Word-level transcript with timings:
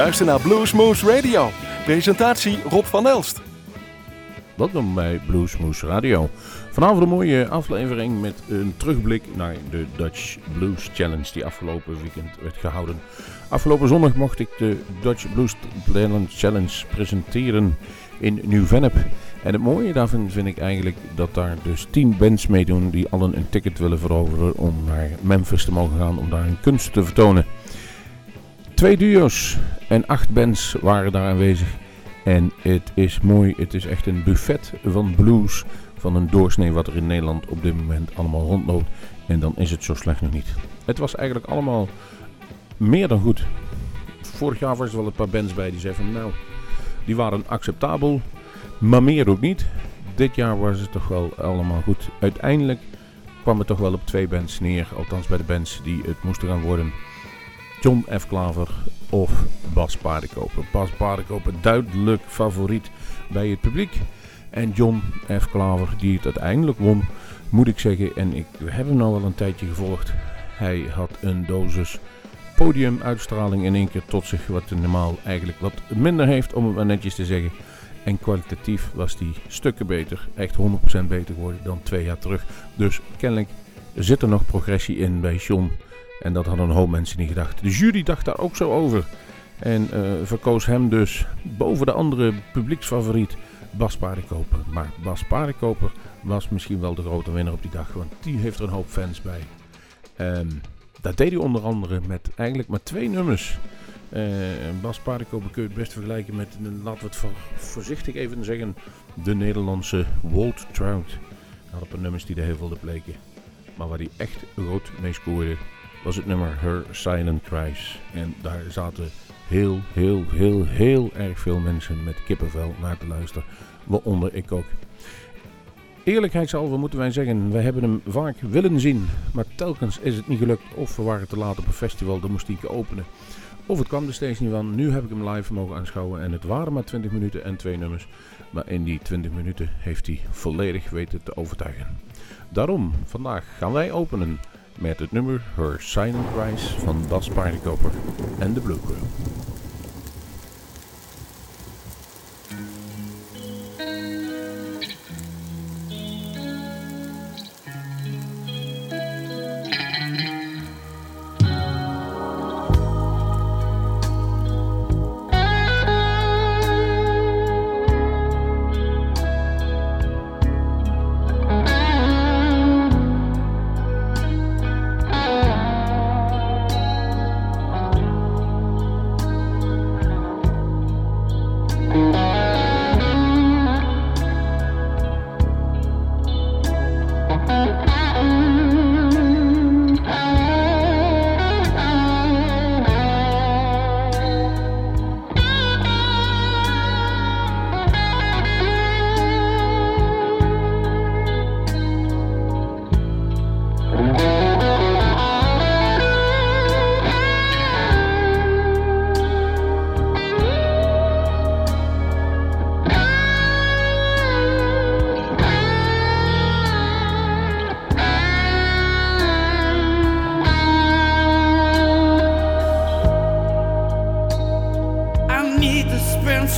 luistert 0.00 0.28
naar 0.28 0.40
Bluesmoose 0.40 1.14
Radio. 1.14 1.50
Presentatie 1.84 2.58
Rob 2.68 2.84
van 2.84 3.06
Elst. 3.06 3.40
Welkom 4.54 4.94
bij 4.94 5.20
Bluesmoose 5.26 5.86
Radio. 5.86 6.30
Vanavond 6.70 7.02
een 7.02 7.08
mooie 7.08 7.48
aflevering 7.48 8.20
met 8.20 8.42
een 8.48 8.74
terugblik 8.76 9.22
naar 9.34 9.54
de 9.70 9.86
Dutch 9.96 10.36
Blues 10.52 10.90
Challenge 10.94 11.32
die 11.32 11.44
afgelopen 11.44 11.96
weekend 12.00 12.36
werd 12.42 12.56
gehouden. 12.56 13.00
Afgelopen 13.48 13.88
zondag 13.88 14.14
mocht 14.14 14.38
ik 14.38 14.48
de 14.58 14.76
Dutch 15.02 15.26
Blues 15.34 15.54
Challenge 16.28 16.86
presenteren 16.94 17.76
in 18.18 18.40
Nieuw-Vennep. 18.42 18.94
En 19.42 19.52
het 19.52 19.62
mooie 19.62 19.92
daarvan 19.92 20.30
vind 20.30 20.46
ik 20.46 20.58
eigenlijk 20.58 20.96
dat 21.14 21.34
daar 21.34 21.56
dus 21.62 21.86
10 21.90 22.16
bands 22.18 22.46
meedoen 22.46 22.90
die 22.90 23.08
allen 23.08 23.36
een 23.36 23.48
ticket 23.48 23.78
willen 23.78 23.98
veroveren 23.98 24.56
om 24.56 24.74
naar 24.86 25.10
Memphis 25.20 25.64
te 25.64 25.72
mogen 25.72 25.98
gaan 25.98 26.18
om 26.18 26.30
daar 26.30 26.44
hun 26.44 26.60
kunst 26.60 26.92
te 26.92 27.04
vertonen. 27.04 27.46
Twee 28.80 28.96
duo's 28.96 29.56
en 29.88 30.06
acht 30.06 30.30
bands 30.30 30.76
waren 30.80 31.12
daar 31.12 31.28
aanwezig. 31.28 31.68
En 32.24 32.52
het 32.62 32.92
is 32.94 33.20
mooi, 33.20 33.54
het 33.56 33.74
is 33.74 33.86
echt 33.86 34.06
een 34.06 34.24
buffet 34.24 34.72
van 34.84 35.14
blues 35.14 35.64
van 35.96 36.16
een 36.16 36.30
doorsnee 36.30 36.72
wat 36.72 36.86
er 36.86 36.96
in 36.96 37.06
Nederland 37.06 37.46
op 37.46 37.62
dit 37.62 37.76
moment 37.76 38.10
allemaal 38.14 38.46
rondloopt. 38.46 38.88
En 39.26 39.40
dan 39.40 39.52
is 39.56 39.70
het 39.70 39.84
zo 39.84 39.94
slecht 39.94 40.20
nog 40.20 40.32
niet. 40.32 40.54
Het 40.84 40.98
was 40.98 41.14
eigenlijk 41.14 41.48
allemaal 41.48 41.88
meer 42.76 43.08
dan 43.08 43.20
goed. 43.20 43.46
Vorig 44.22 44.58
jaar 44.58 44.76
was 44.76 44.90
er 44.90 44.96
wel 44.96 45.06
een 45.06 45.12
paar 45.12 45.28
bands 45.28 45.54
bij 45.54 45.70
die 45.70 45.80
zeiden 45.80 46.04
van 46.04 46.12
nou, 46.12 46.30
die 47.04 47.16
waren 47.16 47.44
acceptabel, 47.46 48.20
maar 48.78 49.02
meer 49.02 49.28
ook 49.28 49.40
niet. 49.40 49.66
Dit 50.14 50.34
jaar 50.34 50.60
was 50.60 50.80
het 50.80 50.92
toch 50.92 51.08
wel 51.08 51.32
allemaal 51.36 51.82
goed. 51.82 52.08
Uiteindelijk 52.20 52.80
kwam 53.42 53.58
het 53.58 53.66
toch 53.66 53.78
wel 53.78 53.92
op 53.92 54.06
twee 54.06 54.28
bands 54.28 54.60
neer, 54.60 54.88
althans 54.96 55.26
bij 55.26 55.38
de 55.38 55.44
bands 55.44 55.80
die 55.82 56.00
het 56.04 56.22
moesten 56.22 56.48
gaan 56.48 56.60
worden. 56.60 56.92
John 57.80 58.06
F. 58.18 58.26
Klaver 58.26 58.68
of 59.10 59.44
Bas 59.72 59.96
Paardenkoper. 59.96 60.64
Bas 60.72 60.90
Paardenkoper 60.90 61.52
duidelijk 61.60 62.22
favoriet 62.26 62.90
bij 63.28 63.48
het 63.48 63.60
publiek. 63.60 64.00
En 64.50 64.70
John 64.70 65.02
F. 65.38 65.50
Klaver 65.50 65.88
die 65.98 66.16
het 66.16 66.24
uiteindelijk 66.24 66.78
won, 66.78 67.04
moet 67.48 67.68
ik 67.68 67.78
zeggen. 67.78 68.16
En 68.16 68.34
ik 68.34 68.46
heb 68.64 68.86
hem 68.86 68.96
nou 68.96 69.12
wel 69.12 69.24
een 69.24 69.34
tijdje 69.34 69.66
gevolgd. 69.66 70.12
Hij 70.56 70.86
had 70.94 71.10
een 71.20 71.46
dosis 71.46 71.98
podiumuitstraling 72.56 73.64
in 73.64 73.74
één 73.74 73.90
keer 73.90 74.04
tot 74.06 74.26
zich. 74.26 74.46
Wat 74.46 74.68
hij 74.68 74.78
normaal 74.78 75.18
eigenlijk 75.24 75.60
wat 75.60 75.82
minder 75.88 76.26
heeft, 76.26 76.52
om 76.52 76.66
het 76.66 76.74
maar 76.74 76.86
netjes 76.86 77.14
te 77.14 77.24
zeggen. 77.24 77.50
En 78.04 78.18
kwalitatief 78.18 78.90
was 78.94 79.16
die 79.16 79.32
stukken 79.48 79.86
beter. 79.86 80.28
Echt 80.34 80.56
100% 80.56 80.60
beter 81.08 81.34
geworden 81.34 81.60
dan 81.64 81.82
twee 81.82 82.04
jaar 82.04 82.18
terug. 82.18 82.44
Dus 82.74 83.00
kennelijk 83.16 83.48
zit 83.94 84.22
er 84.22 84.28
nog 84.28 84.46
progressie 84.46 84.96
in 84.96 85.20
bij 85.20 85.36
John. 85.36 85.70
En 86.20 86.32
dat 86.32 86.46
hadden 86.46 86.68
een 86.68 86.74
hoop 86.74 86.88
mensen 86.88 87.18
niet 87.18 87.28
gedacht. 87.28 87.62
De 87.62 87.70
jury 87.70 88.02
dacht 88.02 88.24
daar 88.24 88.38
ook 88.38 88.56
zo 88.56 88.72
over. 88.72 89.04
En 89.58 89.88
uh, 89.94 90.12
verkoos 90.24 90.66
hem 90.66 90.88
dus 90.88 91.26
boven 91.42 91.86
de 91.86 91.92
andere 91.92 92.32
publieksfavoriet 92.52 93.36
Bas 93.70 93.96
Paardenkoper. 93.96 94.58
Maar 94.70 94.90
Bas 95.02 95.24
Paardenkoper 95.24 95.92
was 96.20 96.48
misschien 96.48 96.80
wel 96.80 96.94
de 96.94 97.02
grote 97.02 97.32
winnaar 97.32 97.52
op 97.52 97.62
die 97.62 97.70
dag. 97.70 97.92
Want 97.92 98.12
die 98.20 98.36
heeft 98.36 98.58
er 98.58 98.64
een 98.64 98.70
hoop 98.70 98.88
fans 98.88 99.22
bij. 99.22 99.40
Um, 100.38 100.60
dat 101.00 101.16
deed 101.16 101.30
hij 101.30 101.40
onder 101.40 101.62
andere 101.62 102.00
met 102.06 102.30
eigenlijk 102.34 102.68
maar 102.68 102.82
twee 102.82 103.08
nummers. 103.08 103.58
Uh, 104.12 104.22
Bas 104.80 104.98
Paardenkoper 104.98 105.50
kun 105.50 105.62
je 105.62 105.68
het 105.68 105.78
best 105.78 105.92
vergelijken 105.92 106.36
met, 106.36 106.48
laten 106.82 107.02
we 107.02 107.08
het 107.08 107.24
voorzichtig 107.56 108.14
even 108.14 108.44
zeggen, 108.44 108.76
de 109.14 109.34
Nederlandse 109.34 110.06
Walt 110.20 110.66
Trout. 110.72 111.10
Hij 111.10 111.18
had 111.70 111.82
een 111.82 111.88
paar 111.88 112.00
nummers 112.00 112.24
die 112.24 112.36
er 112.36 112.44
heel 112.44 112.56
veel 112.56 112.78
bleken. 112.80 113.14
Maar 113.76 113.88
waar 113.88 113.98
hij 113.98 114.08
echt 114.16 114.44
groot 114.56 114.90
mee 115.00 115.12
scoorde, 115.12 115.56
was 116.02 116.16
het 116.16 116.26
nummer 116.26 116.60
Her 116.60 116.84
Silent 116.90 117.42
Cries. 117.42 118.00
En 118.14 118.34
daar 118.42 118.62
zaten 118.68 119.08
heel, 119.48 119.80
heel, 119.92 120.24
heel, 120.28 120.66
heel 120.66 121.10
erg 121.14 121.38
veel 121.40 121.58
mensen 121.58 122.04
met 122.04 122.24
kippenvel 122.24 122.74
naar 122.80 122.98
te 122.98 123.06
luisteren. 123.06 123.44
Waaronder 123.84 124.34
ik 124.34 124.52
ook. 124.52 124.64
Eerlijkheidshalve 126.04 126.76
moeten 126.76 126.98
wij 126.98 127.10
zeggen, 127.10 127.50
we 127.50 127.58
hebben 127.58 127.82
hem 127.82 128.02
vaak 128.06 128.36
willen 128.40 128.80
zien. 128.80 129.08
Maar 129.32 129.44
telkens 129.54 129.98
is 129.98 130.16
het 130.16 130.28
niet 130.28 130.38
gelukt. 130.38 130.74
Of 130.74 130.96
we 130.96 131.02
waren 131.02 131.28
te 131.28 131.38
laat 131.38 131.58
op 131.58 131.66
een 131.66 131.72
festival, 131.72 132.20
dan 132.20 132.30
moest 132.30 132.46
hij 132.46 132.68
openen. 132.68 133.04
Of 133.66 133.78
het 133.78 133.88
kwam 133.88 134.06
er 134.06 134.14
steeds 134.14 134.40
niet 134.40 134.50
van. 134.50 134.74
Nu 134.74 134.90
heb 134.90 135.04
ik 135.04 135.08
hem 135.08 135.28
live 135.28 135.52
mogen 135.52 135.76
aanschouwen. 135.76 136.22
En 136.22 136.32
het 136.32 136.44
waren 136.44 136.72
maar 136.72 136.84
20 136.84 137.10
minuten 137.10 137.44
en 137.44 137.56
twee 137.56 137.76
nummers. 137.76 138.06
Maar 138.50 138.68
in 138.68 138.84
die 138.84 138.98
20 138.98 139.30
minuten 139.32 139.68
heeft 139.72 140.06
hij 140.06 140.20
volledig 140.30 140.90
weten 140.90 141.22
te 141.22 141.36
overtuigen. 141.36 141.98
Daarom, 142.48 142.92
vandaag 143.04 143.44
gaan 143.58 143.72
wij 143.72 143.92
openen 143.92 144.38
met 144.80 144.98
het 144.98 145.12
nummer 145.12 145.42
Her 145.54 145.76
Silent 145.78 146.26
Rise 146.36 146.78
van 146.78 147.04
Bas 147.08 147.28
Paardenkoper 147.28 147.90
en 148.38 148.52
de 148.52 148.60
Blue 148.60 148.80
Crew. 148.80 149.49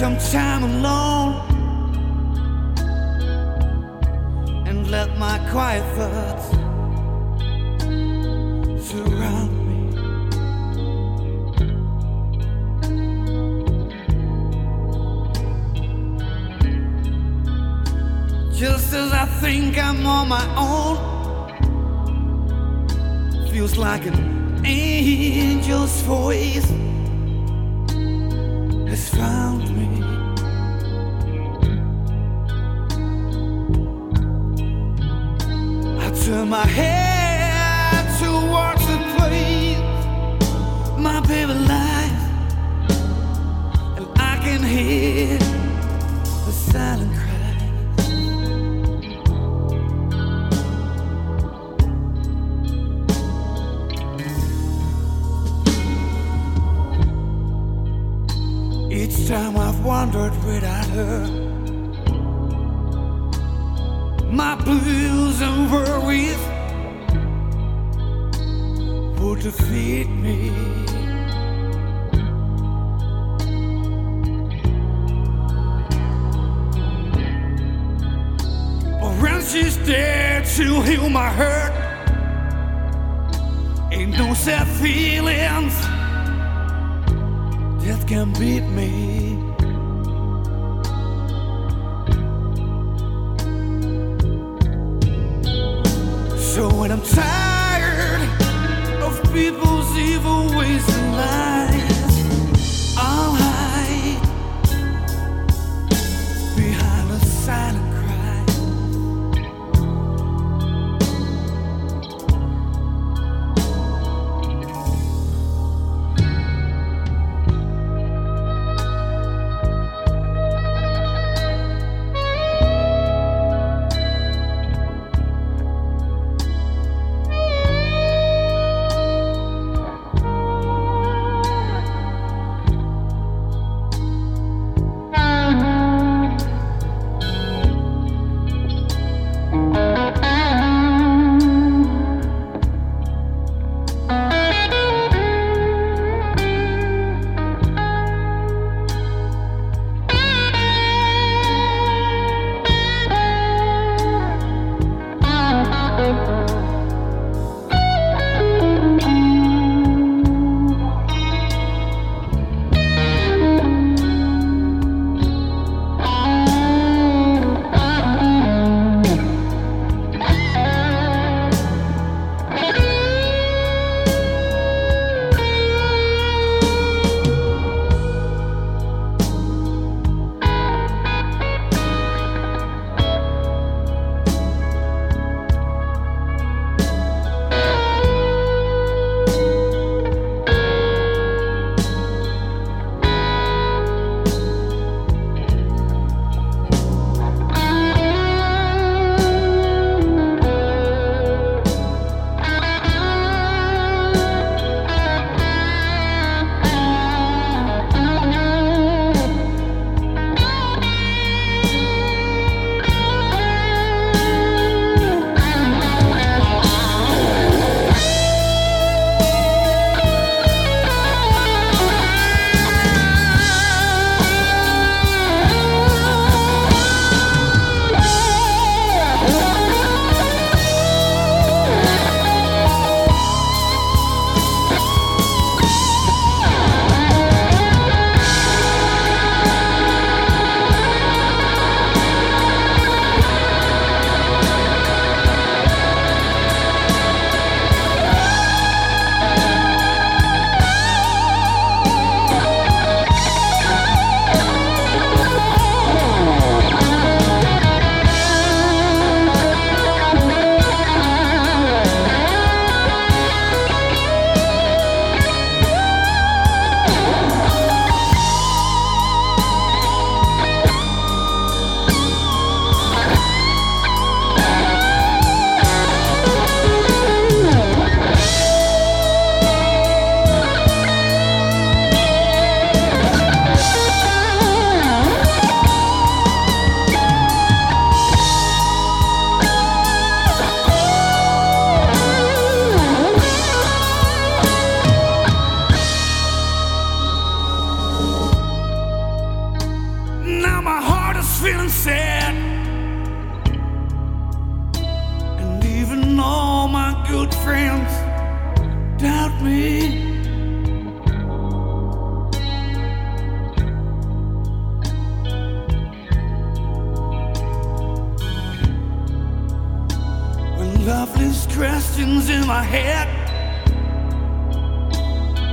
sometime 0.03 0.65
alone. 0.65 0.92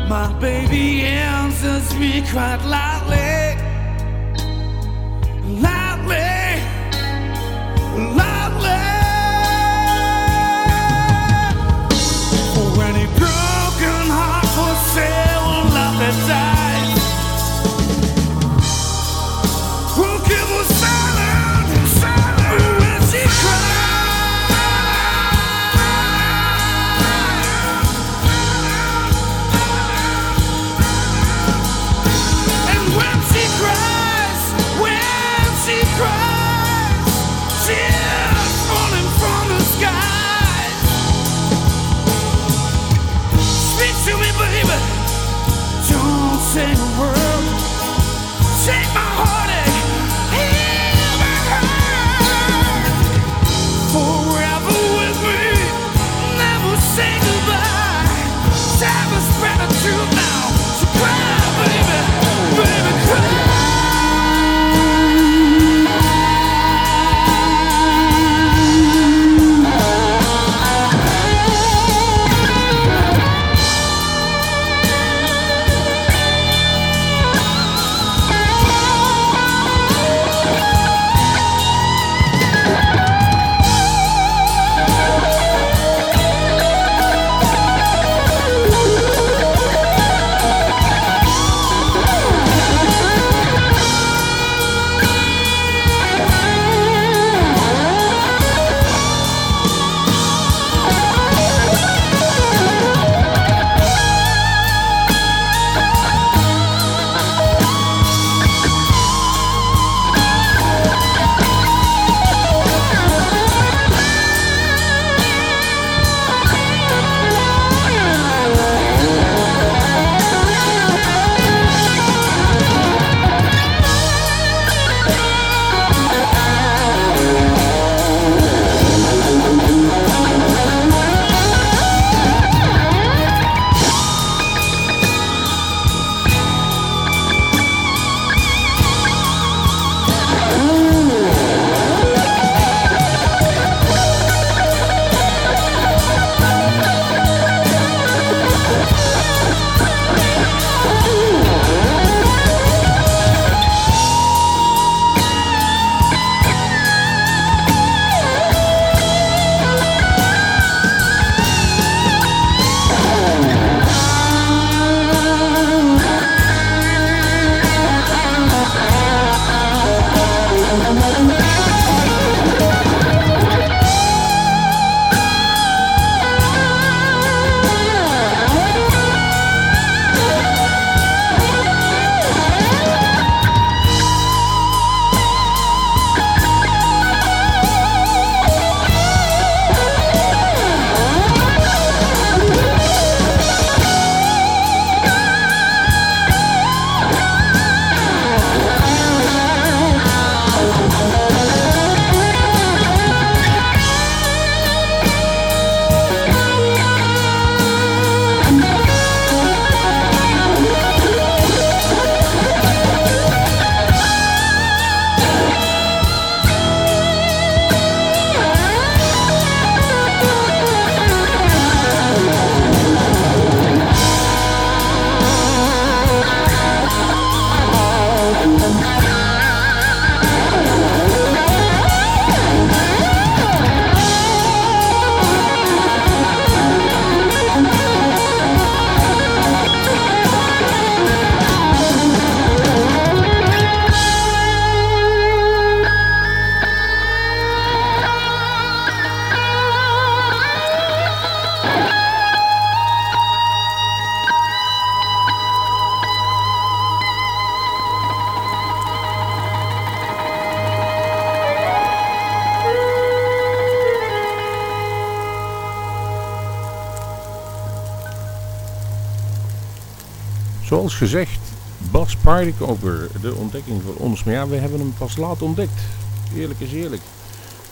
My 0.10 0.34
baby 0.40 1.02
answers 1.02 1.94
me 2.00 2.24
quite 2.32 2.60
loudly 2.66 3.49
Paardenkoper, 272.40 273.22
de 273.22 273.36
ontdekking 273.36 273.82
voor 273.82 273.96
ons. 273.96 274.24
Maar 274.24 274.34
ja, 274.34 274.48
we 274.48 274.56
hebben 274.56 274.80
hem 274.80 274.94
pas 274.94 275.18
laat 275.18 275.42
ontdekt. 275.42 275.82
Eerlijk 276.36 276.60
is 276.60 276.74
eerlijk. 276.74 277.02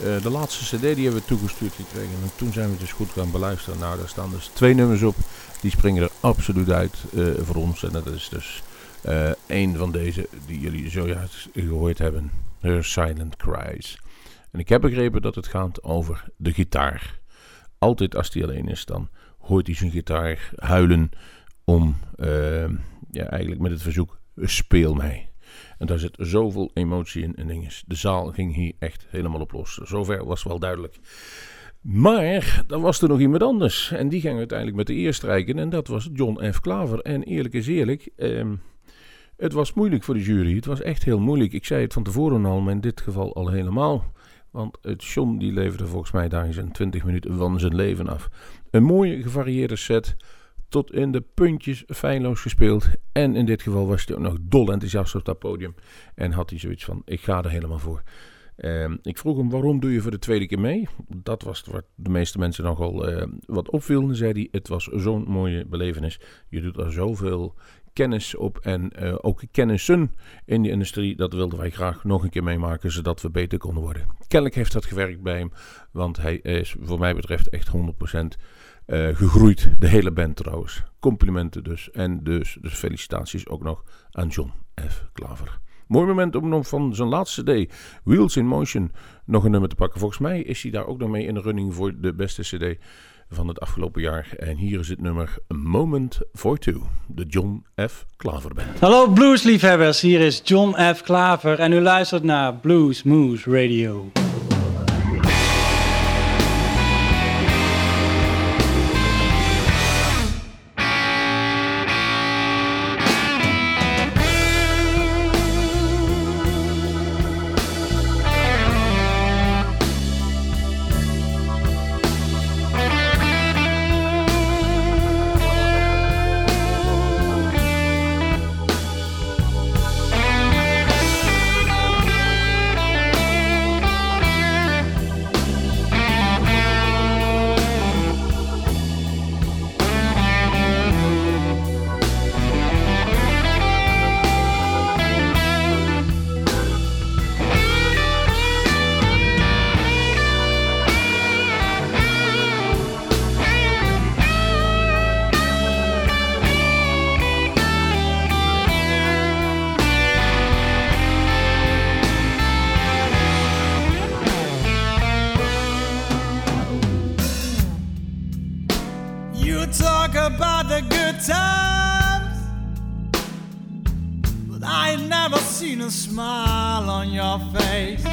Uh, 0.04 0.22
de 0.22 0.30
laatste 0.30 0.76
cd 0.76 0.82
die 0.82 1.04
hebben 1.04 1.22
we 1.22 1.28
toegestuurd 1.28 1.74
gekregen. 1.74 2.14
En 2.24 2.32
toen 2.36 2.54
zijn 2.54 2.72
we 2.72 2.78
dus 2.78 2.92
goed 2.92 3.10
gaan 3.10 3.32
beluisteren. 3.32 3.80
Nou, 3.80 3.98
daar 3.98 4.08
staan 4.08 4.30
dus 4.30 4.50
twee 4.54 4.74
nummers 4.74 5.02
op. 5.02 5.16
Die 5.62 5.72
springen 5.72 6.04
er 6.04 6.12
absoluut 6.20 6.70
uit 6.70 6.96
uh, 7.14 7.34
voor 7.42 7.56
ons. 7.56 7.84
En 7.84 7.92
dat 7.92 8.06
is 8.06 8.30
dus 8.30 8.64
uh, 9.06 9.32
een 9.48 9.78
van 9.78 9.92
deze 9.92 10.28
die 10.46 10.60
jullie 10.60 10.90
zojuist 10.90 11.50
gehoord 11.54 11.98
hebben. 11.98 12.32
Her 12.60 12.86
Silent 12.86 13.36
Cries. 13.36 14.00
En 14.52 14.60
ik 14.60 14.70
heb 14.70 14.82
begrepen 14.82 15.22
dat 15.22 15.36
het 15.36 15.48
gaat 15.48 15.84
over 15.84 16.24
de 16.38 16.54
gitaar. 16.54 17.20
Altijd 17.78 18.16
als 18.16 18.34
hij 18.34 18.44
alleen 18.44 18.68
is, 18.68 18.86
dan 18.86 19.10
hoort 19.38 19.68
hij 19.68 19.76
zijn 19.76 19.92
gitaar 19.92 20.50
huilen 20.56 21.10
om 21.64 21.96
ja, 23.12 23.24
eigenlijk 23.30 23.62
met 23.62 23.72
het 23.72 23.82
verzoek 23.82 24.18
speel 24.42 24.94
mij. 24.94 25.30
En 25.78 25.88
daar 25.88 26.00
zit 26.00 26.16
zoveel 26.20 26.72
emotie 26.74 27.24
in 27.24 27.36
en 27.36 27.48
dingen. 27.48 27.70
De 27.86 27.96
zaal 27.96 28.32
ging 28.32 28.56
hier 28.56 28.74
echt 28.80 29.06
helemaal 29.10 29.42
op 29.42 29.52
los. 29.52 29.74
Zover 29.74 30.26
was 30.26 30.44
wel 30.44 30.60
duidelijk. 30.60 31.00
Maar 31.82 32.64
dan 32.68 32.82
was 32.82 33.02
er 33.02 33.10
nog 33.10 33.20
iemand 33.20 33.44
anders. 33.44 33.92
En 33.92 34.10
die 34.10 34.22
ging 34.22 34.38
uiteindelijk 34.38 34.78
met 34.78 34.88
de 34.88 34.96
eer 34.96 35.14
strijken. 35.14 35.60
En 35.60 35.70
dat 35.70 35.88
was 35.88 36.10
John 36.14 36.52
F. 36.52 36.60
Klaver. 36.60 37.00
En 37.00 37.24
eerlijk 37.24 37.54
is 37.54 37.68
eerlijk. 37.68 38.10
Uh, 38.18 38.52
het 39.38 39.54
was 39.54 39.74
moeilijk 39.74 40.04
voor 40.04 40.14
de 40.14 40.24
jury. 40.24 40.56
Het 40.56 40.66
was 40.66 40.82
echt 40.82 41.04
heel 41.04 41.20
moeilijk. 41.20 41.54
Ik 41.54 41.66
zei 41.66 41.82
het 41.82 41.94
van 41.94 42.04
tevoren 42.04 42.46
al, 42.46 42.60
maar 42.60 42.74
in 42.74 42.82
dit 42.82 43.02
geval 43.02 43.36
al 43.36 43.50
helemaal. 43.50 44.12
Want 44.52 44.78
het 44.82 45.04
John 45.04 45.38
die 45.38 45.52
leverde 45.52 45.88
volgens 45.88 46.12
mij 46.12 46.30
daar 46.30 46.54
zijn 46.54 46.72
20 46.72 47.04
minuten 47.04 47.38
van 47.38 47.60
zijn 47.60 47.76
leven 47.76 48.08
af. 48.08 48.30
Een 48.72 48.84
mooie 48.84 49.22
gevarieerde 49.22 49.76
set 49.76 50.16
tot 50.70 50.94
in 50.94 51.12
de 51.12 51.22
puntjes 51.34 51.84
feilloos 51.88 52.42
gespeeld. 52.42 52.88
En 53.12 53.36
in 53.36 53.46
dit 53.46 53.62
geval 53.62 53.88
was 53.88 54.06
hij 54.06 54.16
ook 54.16 54.22
nog 54.22 54.38
dol 54.42 54.72
enthousiast 54.72 55.16
op 55.16 55.26
dat 55.26 55.40
podium. 55.40 55.76
En 56.16 56.32
had 56.32 56.50
hij 56.50 56.60
zoiets 56.60 56.86
van, 56.86 57.02
ik 57.06 57.22
ga 57.22 57.44
er 57.44 57.50
helemaal 57.50 57.80
voor. 57.80 58.04
Uh, 58.58 58.92
ik 59.02 59.18
vroeg 59.18 59.38
hem, 59.38 59.50
waarom 59.50 59.80
doe 59.80 59.94
je 59.94 60.02
voor 60.02 60.12
de 60.12 60.20
tweede 60.20 60.48
keer 60.48 60.60
mee? 60.60 60.88
Dat 61.08 61.42
was 61.42 61.64
wat 61.72 61.86
de 61.96 62.10
meeste 62.10 62.38
mensen 62.38 62.64
nogal 62.64 63.10
uh, 63.10 63.24
wat 63.46 63.70
opviel. 63.70 64.02
Dan 64.02 64.16
zei 64.16 64.32
hij, 64.32 64.48
het 64.52 64.68
was 64.68 64.84
zo'n 64.84 65.24
mooie 65.28 65.66
belevenis. 65.66 66.20
Je 66.50 66.62
doet 66.62 66.78
er 66.78 66.92
zoveel 66.92 67.56
kennis 67.94 68.36
op 68.36 68.58
en 68.58 68.92
uh, 69.00 69.16
ook 69.22 69.42
kennissen 69.52 70.16
in 70.46 70.64
de 70.64 70.70
industrie. 70.70 71.16
Dat 71.16 71.34
wilden 71.34 71.60
wij 71.60 71.70
graag 71.70 72.04
nog 72.04 72.24
een 72.24 72.30
keer 72.30 72.44
meemaken, 72.44 72.92
zodat 72.92 73.22
we 73.22 73.30
beter 73.30 73.58
konden 73.58 73.84
worden. 73.84 74.08
Kennelijk 74.28 74.56
heeft 74.56 74.74
dat 74.74 74.86
gewerkt 74.86 75.22
bij 75.22 75.38
hem, 75.38 75.52
want 75.92 76.18
hij 76.18 76.36
is 76.36 76.76
voor 76.80 77.00
mij 77.00 77.16
betreft 77.16 77.50
echt 77.50 77.72
100% 77.72 78.42
Eh, 78.88 79.08
gegroeid, 79.16 79.70
de 79.80 79.88
hele 79.88 80.12
band 80.12 80.36
trouwens. 80.36 80.84
Complimenten 81.00 81.64
dus. 81.64 81.92
En 81.92 82.24
dus, 82.24 82.58
dus 82.62 82.74
felicitaties 82.74 83.48
ook 83.48 83.64
nog 83.64 83.84
aan 84.12 84.28
John 84.28 84.52
F. 84.90 85.06
Klaver. 85.14 85.60
Mooi 85.88 86.08
moment 86.08 86.36
om 86.36 86.50
nog 86.50 86.68
van 86.68 86.96
zijn 86.96 87.08
laatste 87.08 87.44
CD, 87.44 87.74
Wheels 88.04 88.38
in 88.38 88.46
Motion, 88.46 88.92
nog 89.26 89.44
een 89.44 89.52
nummer 89.52 89.70
te 89.70 89.76
pakken. 89.76 90.00
Volgens 90.00 90.20
mij 90.20 90.42
is 90.42 90.62
hij 90.62 90.72
daar 90.72 90.86
ook 90.86 90.98
nog 90.98 91.10
mee 91.10 91.26
in 91.26 91.34
de 91.34 91.42
running 91.42 91.74
voor 91.74 92.00
de 92.00 92.14
beste 92.14 92.42
CD 92.42 92.78
van 93.30 93.48
het 93.48 93.60
afgelopen 93.60 94.02
jaar. 94.02 94.34
En 94.38 94.58
hier 94.58 94.80
is 94.80 94.90
het 94.90 95.02
nummer 95.02 95.38
Moment 95.48 96.20
for 96.34 96.58
Two, 96.58 96.82
de 97.08 97.26
John 97.26 97.66
F. 97.90 98.06
Klaver 98.18 98.54
Band. 98.54 98.80
Hallo 98.80 99.08
bluesliefhebbers, 99.08 100.02
hier 100.02 100.20
is 100.20 100.42
John 100.44 100.94
F. 100.94 101.02
Klaver 101.02 101.60
en 101.60 101.72
u 101.72 101.80
luistert 101.80 102.24
naar 102.24 102.56
Blues 102.56 103.04
Moose 103.04 103.50
Radio. 103.50 104.12
about 170.28 170.68
the 170.68 170.82
good 170.82 171.16
times, 171.24 172.38
but 174.50 174.62
I 174.62 174.98
never 175.08 175.38
seen 175.38 175.80
a 175.80 175.90
smile 175.90 176.90
on 176.90 177.14
your 177.14 177.40
face. 177.56 178.04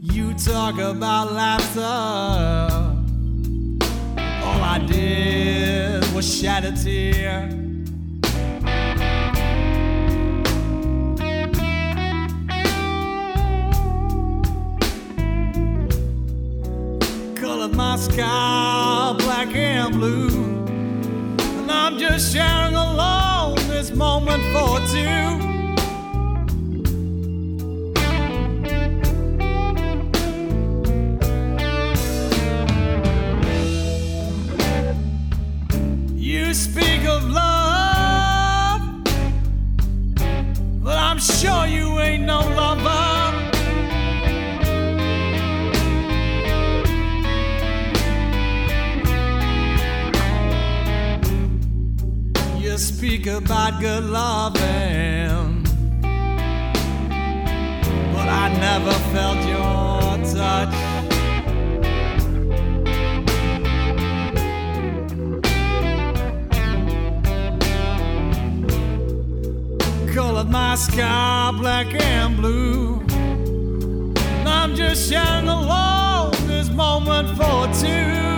You 0.00 0.32
talk 0.34 0.78
about 0.78 1.32
laughter. 1.32 1.80
All 4.44 4.62
I 4.62 4.78
did 4.88 6.10
was 6.14 6.40
shed 6.40 6.64
a 6.64 6.72
tear. 6.72 7.59
sky, 18.00 19.14
black 19.18 19.54
and 19.54 19.92
blue. 19.92 20.28
And 21.58 21.70
I'm 21.70 21.98
just 21.98 22.32
sharing 22.32 22.74
alone 22.74 23.56
this 23.68 23.90
moment 23.90 24.42
for 24.54 24.78
two. 24.88 25.38
You 36.16 36.54
speak 36.54 37.04
of 37.04 37.28
love, 37.28 38.80
but 40.82 40.96
I'm 40.96 41.18
sure 41.18 41.66
you 41.66 42.00
ain't 42.00 42.24
no 42.24 42.40
lover. 42.40 43.09
About 53.26 53.80
good 53.80 54.04
loving, 54.04 55.62
but 58.12 58.28
I 58.28 58.48
never 58.58 58.92
felt 59.12 59.38
your 59.46 60.16
touch. 60.34 60.74
Colored 70.14 70.50
my 70.50 70.76
sky 70.76 71.52
black 71.58 71.92
and 72.00 72.36
blue. 72.36 73.02
I'm 74.46 74.74
just 74.74 75.10
sharing 75.10 75.48
alone 75.48 76.30
this 76.46 76.70
moment 76.70 77.28
for 77.36 77.66
two. 77.74 78.29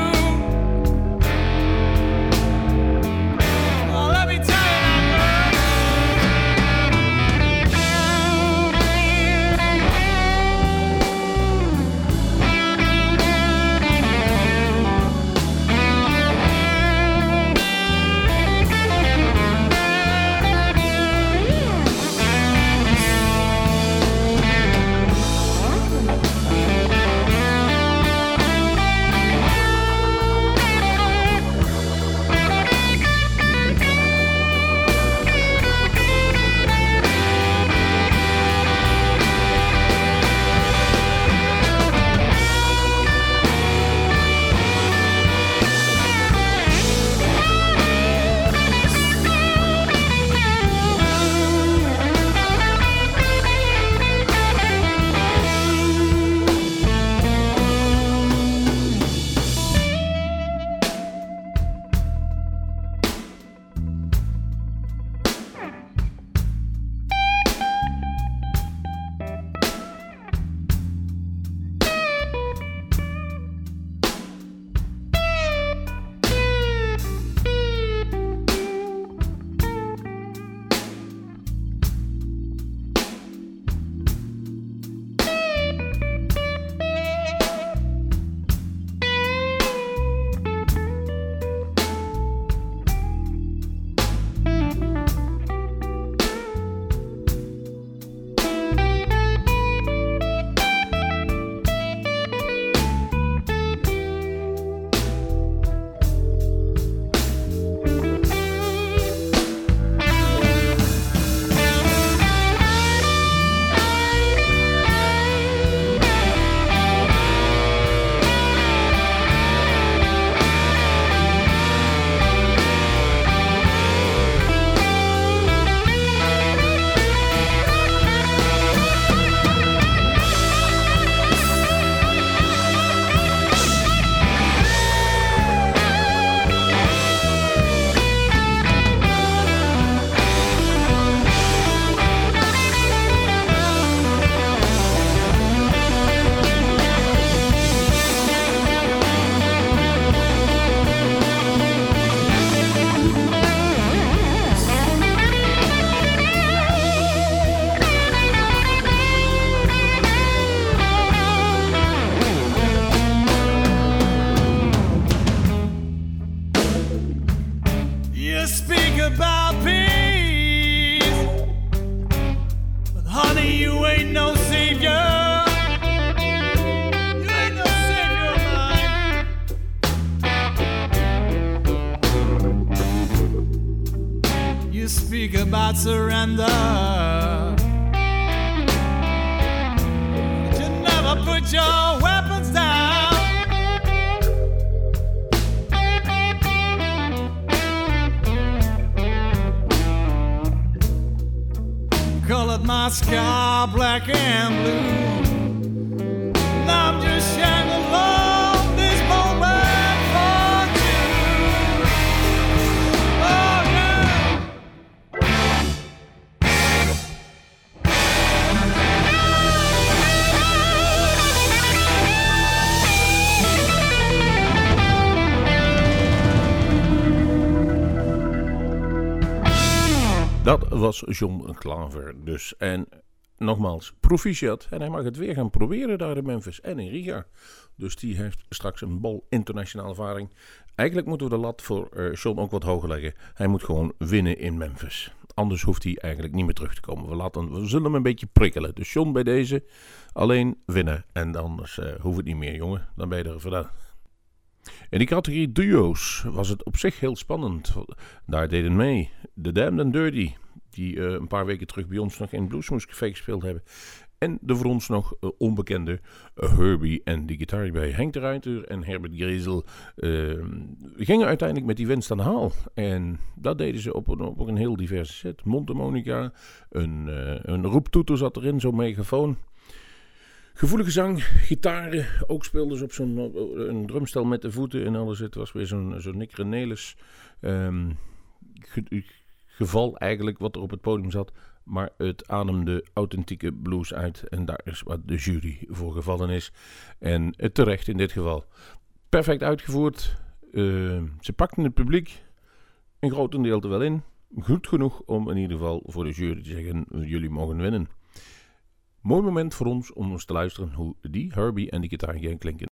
John 231.08 231.54
Klaver 231.58 232.24
dus. 232.24 232.56
En 232.56 232.88
nogmaals, 233.36 233.92
proficiat. 234.00 234.66
En 234.70 234.80
hij 234.80 234.88
mag 234.88 235.04
het 235.04 235.16
weer 235.16 235.34
gaan 235.34 235.50
proberen 235.50 235.98
daar 235.98 236.16
in 236.16 236.24
Memphis 236.24 236.60
en 236.60 236.78
in 236.78 236.88
Riga. 236.88 237.26
Dus 237.76 237.96
die 237.96 238.16
heeft 238.16 238.44
straks 238.48 238.80
een 238.80 239.00
bal 239.00 239.26
internationale 239.28 239.88
ervaring. 239.88 240.30
Eigenlijk 240.74 241.08
moeten 241.08 241.28
we 241.28 241.34
de 241.34 241.40
lat 241.40 241.62
voor 241.62 241.88
eh, 241.88 242.14
John 242.14 242.38
ook 242.38 242.50
wat 242.50 242.62
hoger 242.62 242.88
leggen. 242.88 243.14
Hij 243.34 243.46
moet 243.46 243.62
gewoon 243.62 243.92
winnen 243.98 244.38
in 244.38 244.56
Memphis. 244.56 245.12
Anders 245.34 245.62
hoeft 245.62 245.84
hij 245.84 245.96
eigenlijk 245.96 246.34
niet 246.34 246.44
meer 246.44 246.54
terug 246.54 246.74
te 246.74 246.80
komen. 246.80 247.08
We, 247.08 247.14
laten, 247.14 247.52
we 247.52 247.66
zullen 247.66 247.84
hem 247.84 247.94
een 247.94 248.02
beetje 248.02 248.26
prikkelen. 248.26 248.74
Dus 248.74 248.92
John 248.92 249.12
bij 249.12 249.22
deze 249.22 249.64
alleen 250.12 250.62
winnen. 250.66 251.04
En 251.12 251.36
anders 251.36 251.78
eh 251.78 252.00
hoeft 252.00 252.16
het 252.16 252.26
niet 252.26 252.36
meer, 252.36 252.54
jongen. 252.54 252.88
Dan 252.96 253.08
ben 253.08 253.18
je 253.18 253.24
er 253.24 253.40
vandaan. 253.40 253.70
In 254.90 254.98
die 254.98 255.06
categorie 255.06 255.52
duo's 255.52 256.24
was 256.26 256.48
het 256.48 256.64
op 256.64 256.76
zich 256.76 257.00
heel 257.00 257.16
spannend. 257.16 257.74
Daar 258.26 258.48
deden 258.48 258.76
mee 258.76 259.10
The 259.42 259.52
Damned 259.52 259.84
and 259.84 259.92
Dirty, 259.92 260.32
die 260.74 261.00
eh, 261.00 261.12
een 261.12 261.26
paar 261.26 261.46
weken 261.46 261.66
terug 261.66 261.86
bij 261.86 261.98
ons 261.98 262.18
nog 262.18 262.32
in 262.32 262.48
Bluesmoose 262.48 262.86
Café 262.86 263.10
gespeeld 263.10 263.42
hebben. 263.42 263.62
En 264.22 264.38
de 264.40 264.56
voor 264.56 264.66
ons 264.66 264.88
nog 264.88 265.14
eh, 265.20 265.30
onbekende 265.38 266.00
eh, 266.34 266.58
Herbie 266.58 267.00
en 267.04 267.26
die 267.26 267.36
gitaar 267.36 267.70
bij 267.70 267.90
Henk 267.90 268.12
de 268.12 268.18
Ruiter 268.18 268.64
en 268.64 268.84
Herbert 268.84 269.14
Grezel 269.14 269.64
eh, 269.96 270.10
gingen 270.96 271.26
uiteindelijk 271.26 271.66
met 271.66 271.76
die 271.76 271.86
winst 271.86 272.10
aan 272.10 272.16
de 272.16 272.22
haal. 272.22 272.52
En 272.74 273.18
dat 273.34 273.58
deden 273.58 273.80
ze 273.80 273.94
op 273.94 274.08
een, 274.08 274.20
op 274.20 274.48
een 274.48 274.56
heel 274.56 274.76
diverse 274.76 275.12
set. 275.12 275.44
Mondharmonica, 275.44 276.32
een, 276.70 277.06
een 277.52 277.66
roeptoeter 277.66 278.16
zat 278.16 278.36
erin, 278.36 278.60
zo'n 278.60 278.76
megafoon. 278.76 279.36
Gevoelige 280.54 280.90
zang, 280.90 281.24
gitaren, 281.24 282.06
ook 282.26 282.44
speelden 282.44 282.78
ze 282.78 282.84
op 282.84 282.92
zo'n 282.92 283.84
drumstel 283.86 284.24
met 284.24 284.42
de 284.42 284.52
voeten 284.52 284.84
en 284.84 284.94
alles. 284.94 285.18
Het 285.18 285.34
was 285.34 285.52
weer 285.52 285.66
zo'n 285.66 285.94
zo'n 285.98 286.16
Nick 286.16 286.32
Renelis 286.32 286.96
ehm, 287.40 287.90
geval 289.54 289.96
eigenlijk 289.96 290.38
wat 290.38 290.56
er 290.56 290.62
op 290.62 290.70
het 290.70 290.80
podium 290.80 291.10
zat. 291.10 291.32
Maar 291.62 291.90
het 291.96 292.28
ademde 292.28 292.84
authentieke 292.92 293.52
blues 293.52 293.94
uit 293.94 294.22
en 294.28 294.44
daar 294.44 294.60
is 294.64 294.82
wat 294.82 295.00
de 295.04 295.16
jury 295.16 295.66
voor 295.68 295.92
gevallen 295.92 296.30
is. 296.30 296.52
En 296.98 297.34
het 297.36 297.54
terecht 297.54 297.88
in 297.88 297.96
dit 297.96 298.12
geval. 298.12 298.44
Perfect 299.08 299.42
uitgevoerd. 299.42 300.16
Eh, 300.52 300.62
ze 301.20 301.32
pakten 301.36 301.64
het 301.64 301.74
publiek 301.74 302.22
een 303.00 303.10
grotendeel 303.10 303.60
er 303.60 303.68
wel 303.68 303.82
in. 303.82 304.02
Goed 304.40 304.68
genoeg 304.68 305.00
om 305.00 305.30
in 305.30 305.36
ieder 305.36 305.56
geval 305.56 305.82
voor 305.84 306.04
de 306.04 306.10
jury 306.10 306.42
te 306.42 306.50
zeggen: 306.50 306.86
jullie 306.90 307.30
mogen 307.30 307.56
winnen. 307.56 307.88
Mooi 309.00 309.22
moment 309.22 309.54
voor 309.54 309.66
ons 309.66 309.92
om 309.92 310.10
eens 310.10 310.24
te 310.24 310.32
luisteren 310.32 310.72
hoe 310.72 310.94
die 311.00 311.32
Herbie 311.34 311.70
en 311.70 311.80
die 311.80 311.90
gitaar 311.90 312.18
gaan 312.18 312.38
klinken. 312.38 312.71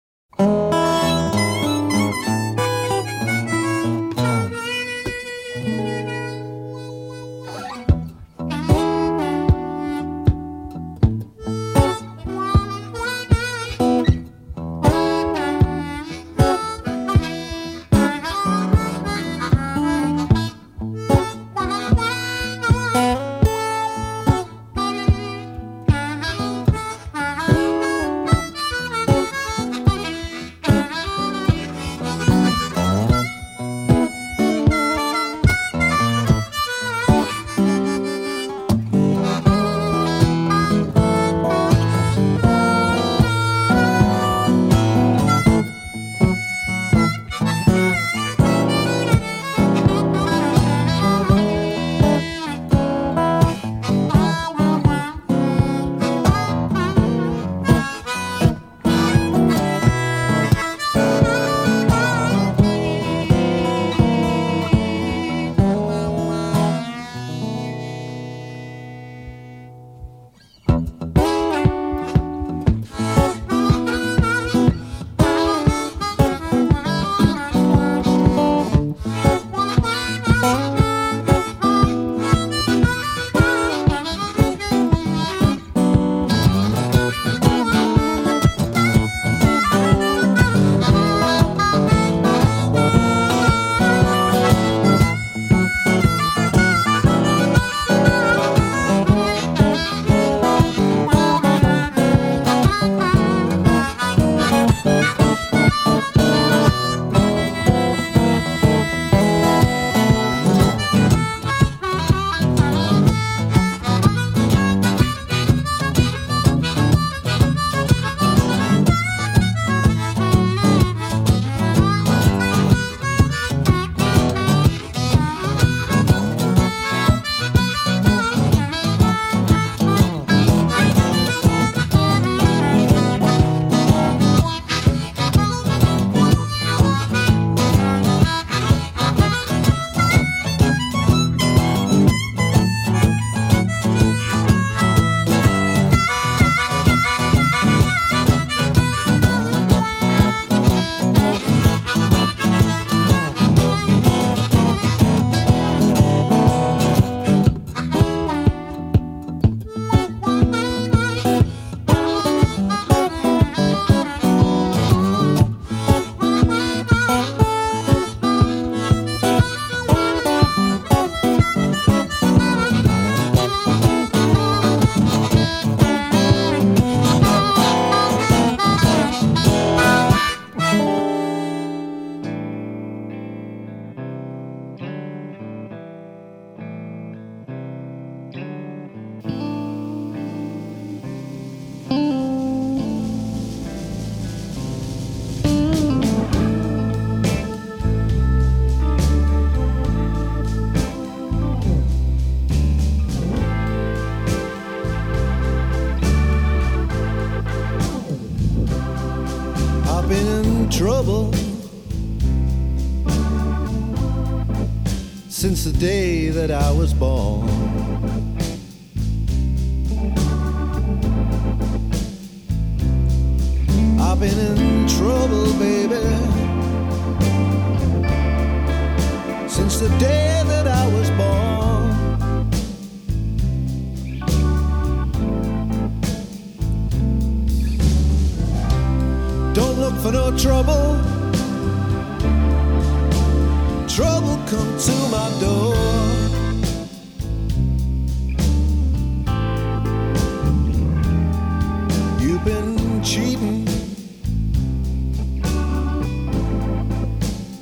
That 216.48 216.52
I 216.52 216.72
was 216.72 216.94
born. 216.94 217.33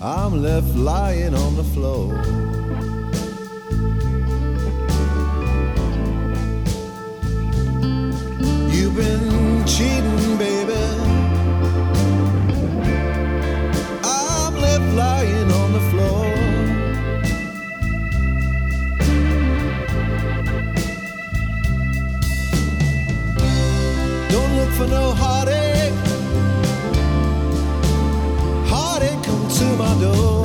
I'm 0.04 0.42
left 0.42 0.76
lying 0.76 1.36
on 1.36 1.56
the 1.56 1.64
floor. 1.64 2.08
You've 8.74 8.96
been 8.96 9.64
cheating, 9.68 10.38
baby. 10.40 10.74
I'm 14.04 14.56
left 14.60 14.96
lying 14.96 15.52
on 15.52 15.72
the 15.72 15.82
floor. 15.92 16.26
Don't 24.32 24.56
look 24.56 24.70
for 24.70 24.88
no 24.88 25.12
heartache. 25.14 25.41
To 30.02 30.41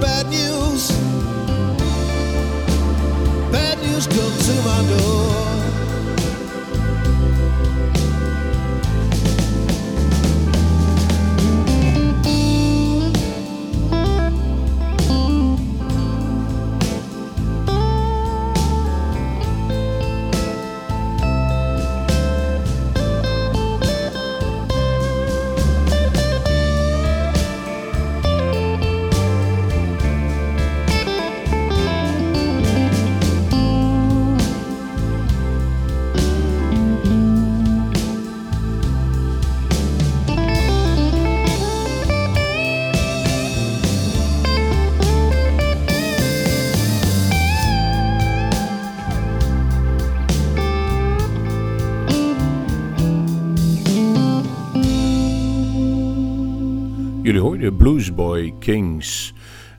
bad 0.00 0.26
news. 0.26 0.53
Hoorden 57.64 57.86
Bluesboy 57.86 58.54
Kings. 58.58 59.32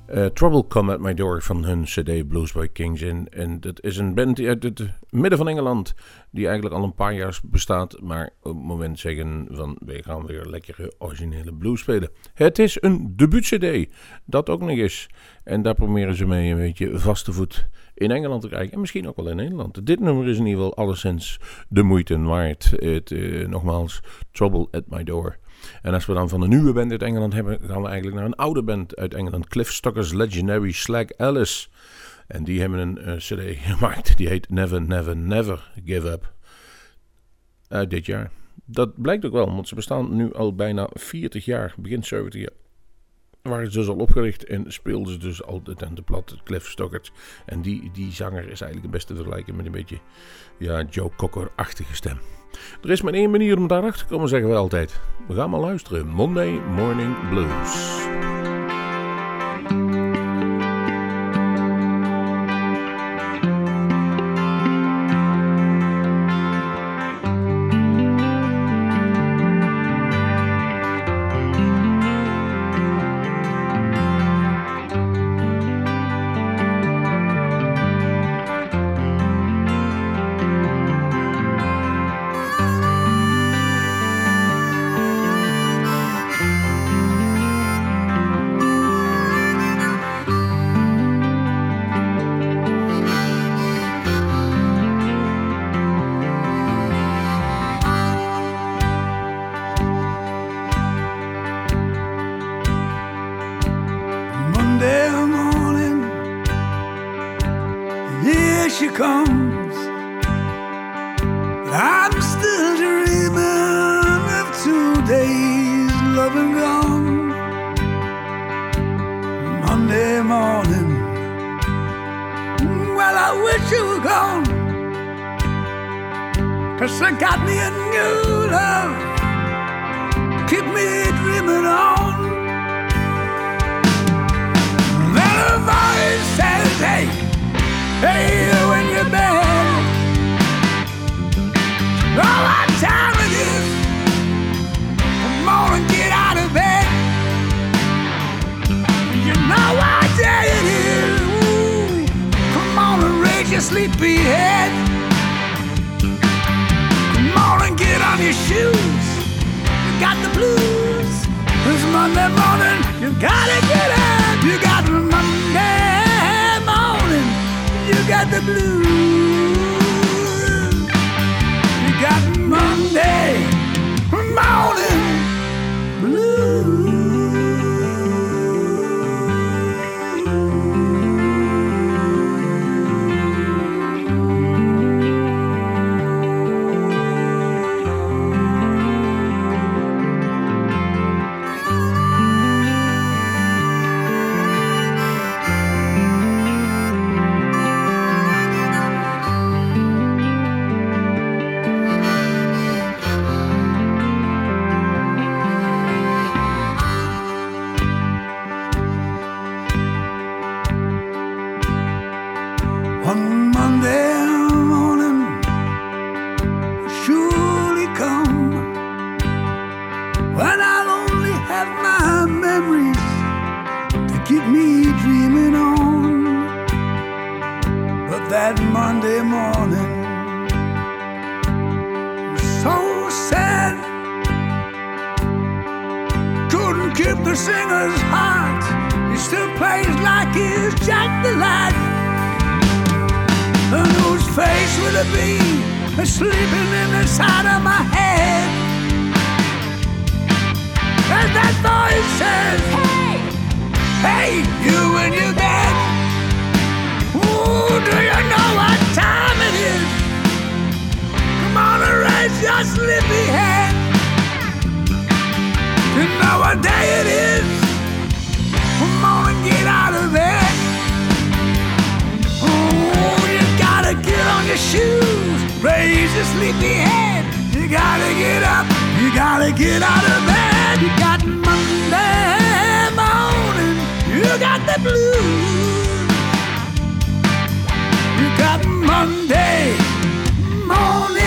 Eh, 0.07 0.25
Trouble 0.25 0.67
Come 0.67 0.93
At 0.93 0.99
My 0.99 1.13
Door 1.13 1.41
van 1.41 1.63
hun 1.63 1.83
cd 1.83 2.27
Bluesboy 2.27 2.67
Kings. 2.67 3.01
En, 3.01 3.27
en 3.29 3.59
dat 3.59 3.83
is 3.83 3.97
een 3.97 4.13
band 4.13 4.39
uit 4.39 4.63
het 4.63 4.89
midden 5.09 5.37
van 5.37 5.47
Engeland, 5.47 5.93
die 6.31 6.45
eigenlijk 6.45 6.75
al 6.75 6.83
een 6.83 6.93
paar 6.93 7.13
jaar 7.13 7.39
bestaat, 7.43 8.01
maar 8.01 8.29
op 8.41 8.53
het 8.53 8.63
moment 8.63 8.99
zeggen 8.99 9.47
van, 9.51 9.77
wij 9.85 10.01
gaan 10.03 10.25
weer 10.25 10.45
lekkere 10.45 10.93
originele 10.97 11.53
blues 11.53 11.79
spelen. 11.79 12.09
Het 12.33 12.59
is 12.59 12.77
een 12.81 13.13
debuut 13.15 13.43
cd, 13.43 13.89
dat 14.25 14.49
ook 14.49 14.59
nog 14.59 14.69
eens. 14.77 15.07
En 15.43 15.61
daar 15.61 15.75
proberen 15.75 16.15
ze 16.15 16.25
mee 16.25 16.51
een 16.51 16.57
beetje 16.57 16.99
vaste 16.99 17.33
voet 17.33 17.67
in 17.93 18.11
Engeland 18.11 18.41
te 18.41 18.47
krijgen. 18.47 18.73
En 18.73 18.79
misschien 18.79 19.07
ook 19.07 19.15
wel 19.15 19.29
in 19.29 19.35
Nederland. 19.35 19.85
Dit 19.85 19.99
nummer 19.99 20.27
is 20.27 20.37
in 20.37 20.45
ieder 20.45 20.63
geval 20.63 20.85
alleszins 20.85 21.39
de 21.69 21.83
moeite 21.83 22.19
waard. 22.19 22.73
Het, 22.75 23.11
eh, 23.11 23.47
nogmaals, 23.47 24.01
Trouble 24.31 24.67
At 24.71 24.83
My 24.87 25.03
Door. 25.03 25.37
En 25.81 25.93
als 25.93 26.05
we 26.05 26.13
dan 26.13 26.29
van 26.29 26.41
een 26.41 26.49
nieuwe 26.49 26.73
band 26.73 26.91
uit 26.91 27.01
Engeland 27.01 27.33
hebben, 27.33 27.59
gaan 27.67 27.81
we 27.81 27.87
eigenlijk 27.87 28.17
naar 28.17 28.25
een 28.25 28.35
oude 28.35 28.63
band 28.63 28.95
uit 28.95 29.13
Engeland. 29.13 29.47
Cliff 29.47 29.71
Stockers 29.71 30.13
Legendary 30.13 30.71
Slag 30.71 31.17
Alice. 31.17 31.67
En 32.27 32.43
die 32.43 32.59
hebben 32.59 32.79
een 32.79 32.97
eh, 32.97 33.15
cd 33.15 33.57
gemaakt, 33.69 34.17
die 34.17 34.27
heet 34.27 34.49
Never, 34.49 34.81
Never, 34.81 35.17
Never 35.17 35.71
Give 35.85 36.09
Up. 36.09 36.33
Uit 37.67 37.89
dit 37.89 38.05
jaar. 38.05 38.31
Dat 38.65 39.01
blijkt 39.01 39.25
ook 39.25 39.31
wel, 39.31 39.45
want 39.45 39.67
ze 39.67 39.75
bestaan 39.75 40.15
nu 40.15 40.33
al 40.33 40.55
bijna 40.55 40.89
40 40.93 41.45
jaar, 41.45 41.73
begin 41.77 42.03
70 42.03 42.41
jaar. 42.41 42.53
Waren 43.41 43.71
ze 43.71 43.77
dus 43.77 43.87
al 43.87 43.95
opgericht 43.95 44.45
en 44.45 44.71
speelden 44.71 45.13
ze 45.13 45.19
dus 45.19 45.43
al 45.43 45.63
de 45.63 45.75
tentenplat, 45.75 46.37
Cliff 46.43 46.69
Stockers. 46.69 47.11
En 47.45 47.61
die, 47.61 47.91
die 47.91 48.11
zanger 48.11 48.41
is 48.41 48.61
eigenlijk 48.61 48.81
het 48.81 48.91
beste 48.91 49.13
te 49.13 49.19
vergelijken 49.19 49.55
met 49.55 49.65
een 49.65 49.71
beetje 49.71 49.99
ja, 50.59 50.83
Joe 50.89 51.11
Cocker-achtige 51.15 51.95
stem. 51.95 52.19
Er 52.83 52.91
is 52.91 53.01
maar 53.01 53.13
één 53.13 53.31
manier 53.31 53.57
om 53.57 53.67
daarachter 53.67 54.07
te 54.07 54.13
komen, 54.13 54.29
zeggen 54.29 54.49
we 54.49 54.55
altijd. 54.55 54.99
We 55.27 55.33
gaan 55.33 55.49
maar 55.49 55.59
luisteren. 55.59 56.07
Monday 56.07 56.59
Morning 56.75 57.29
Blues. 57.29 58.03
got 159.99 160.17
the 160.21 160.29
blues. 160.37 161.25
It's 161.67 161.83
Monday 161.91 162.27
morning, 162.27 162.79
you 163.01 163.11
gotta 163.19 163.59
get 163.67 163.89
up. 163.91 164.43
You 164.43 164.59
got 164.61 164.83
Monday 164.89 166.59
morning, 166.65 167.27
you 167.87 167.97
got 168.07 168.29
the 168.29 168.41
blues. 168.41 169.55
You 171.83 171.91
got 172.01 172.21
Monday 172.39 173.47
morning. 174.11 174.84
sleepy 276.33 276.73
head. 276.87 277.23
You 277.53 277.67
gotta 277.69 278.11
get 278.23 278.43
up, 278.43 278.65
you 279.01 279.13
gotta 279.13 279.51
get 279.51 279.81
out 279.81 280.05
of 280.13 280.19
bed. 280.29 280.81
You 280.83 280.91
got 281.05 281.19
Monday 281.25 282.89
morning, 283.01 283.77
you 284.13 284.23
got 284.39 284.59
the 284.69 284.77
blues. 284.85 286.05
You 288.19 288.27
got 288.37 288.59
Monday 288.65 289.77
morning. 290.67 291.24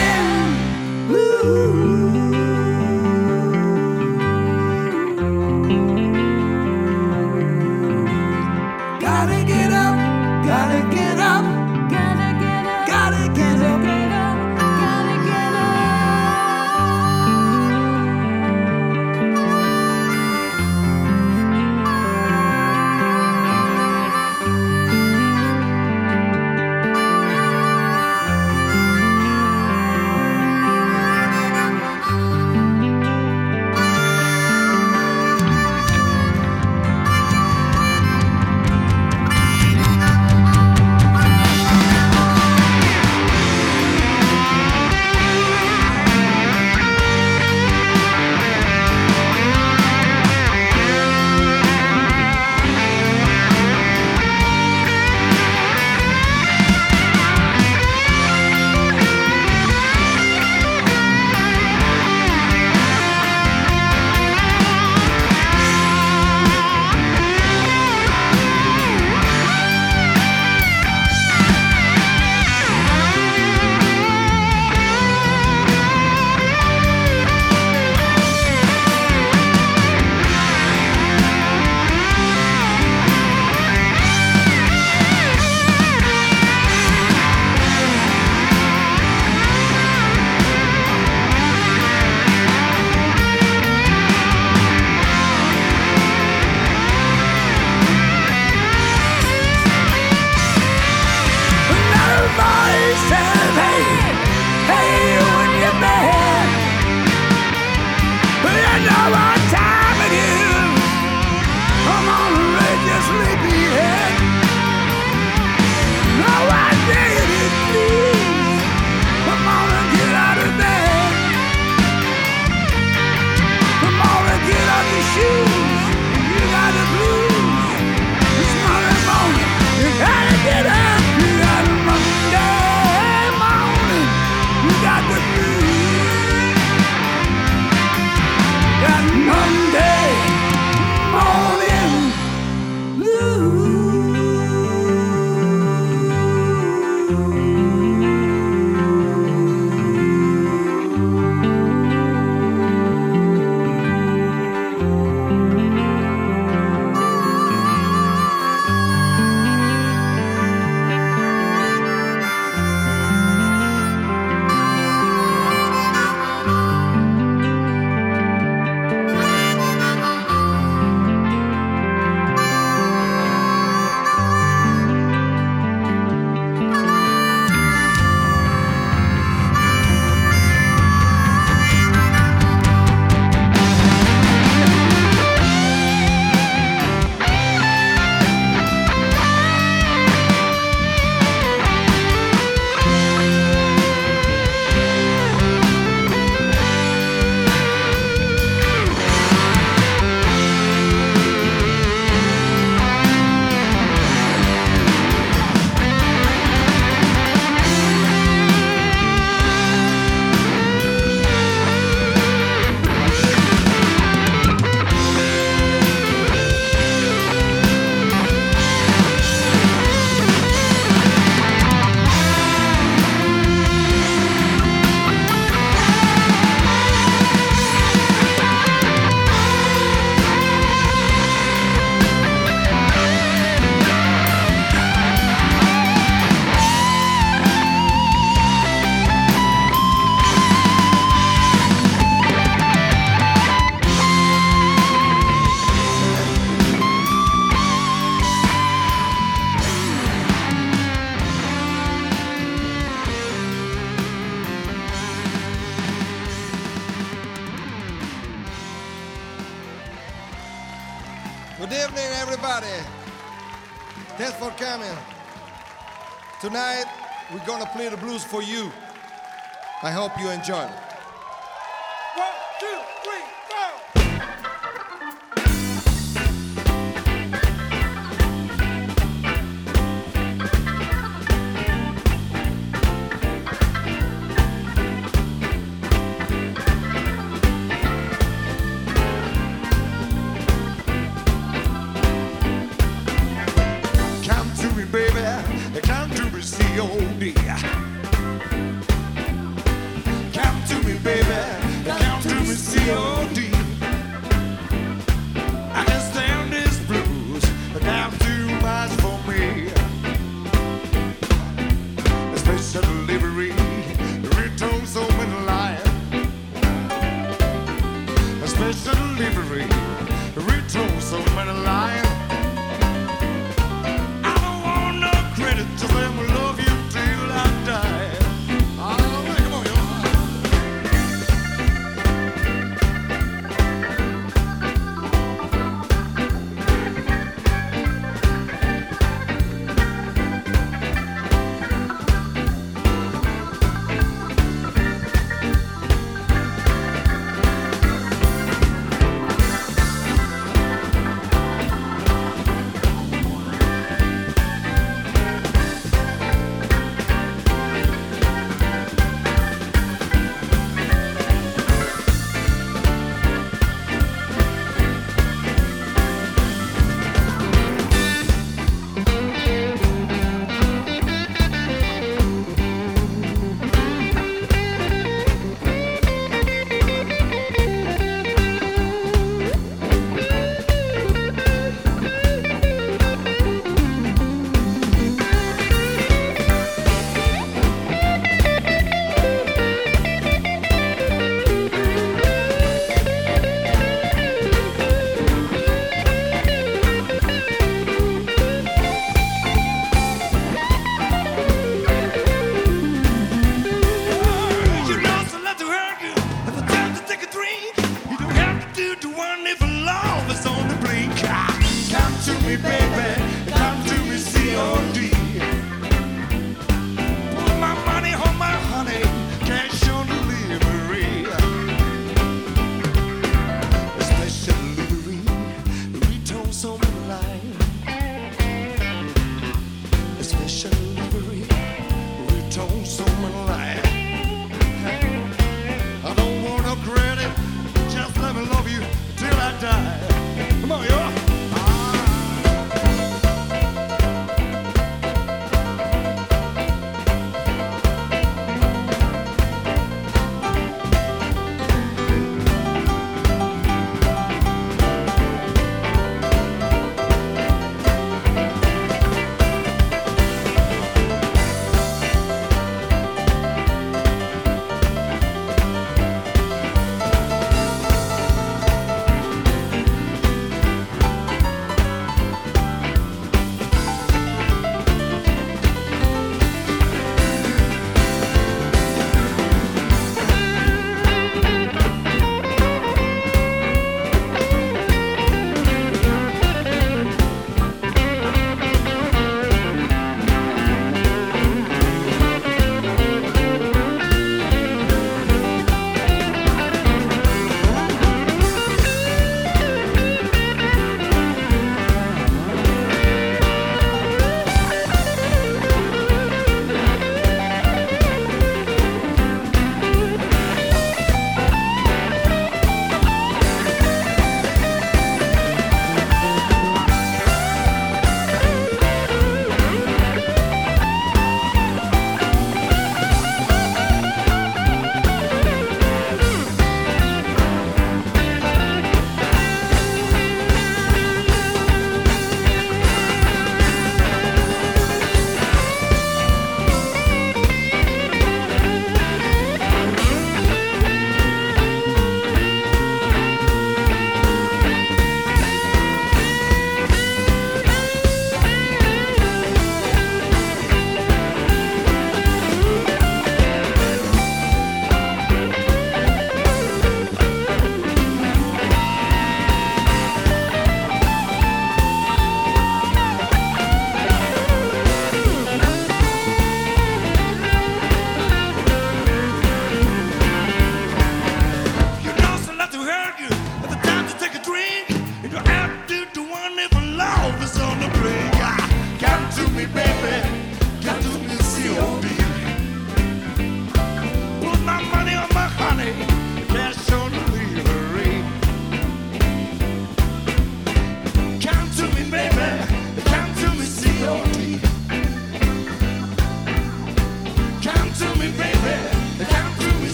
delivery. 312.72 313.47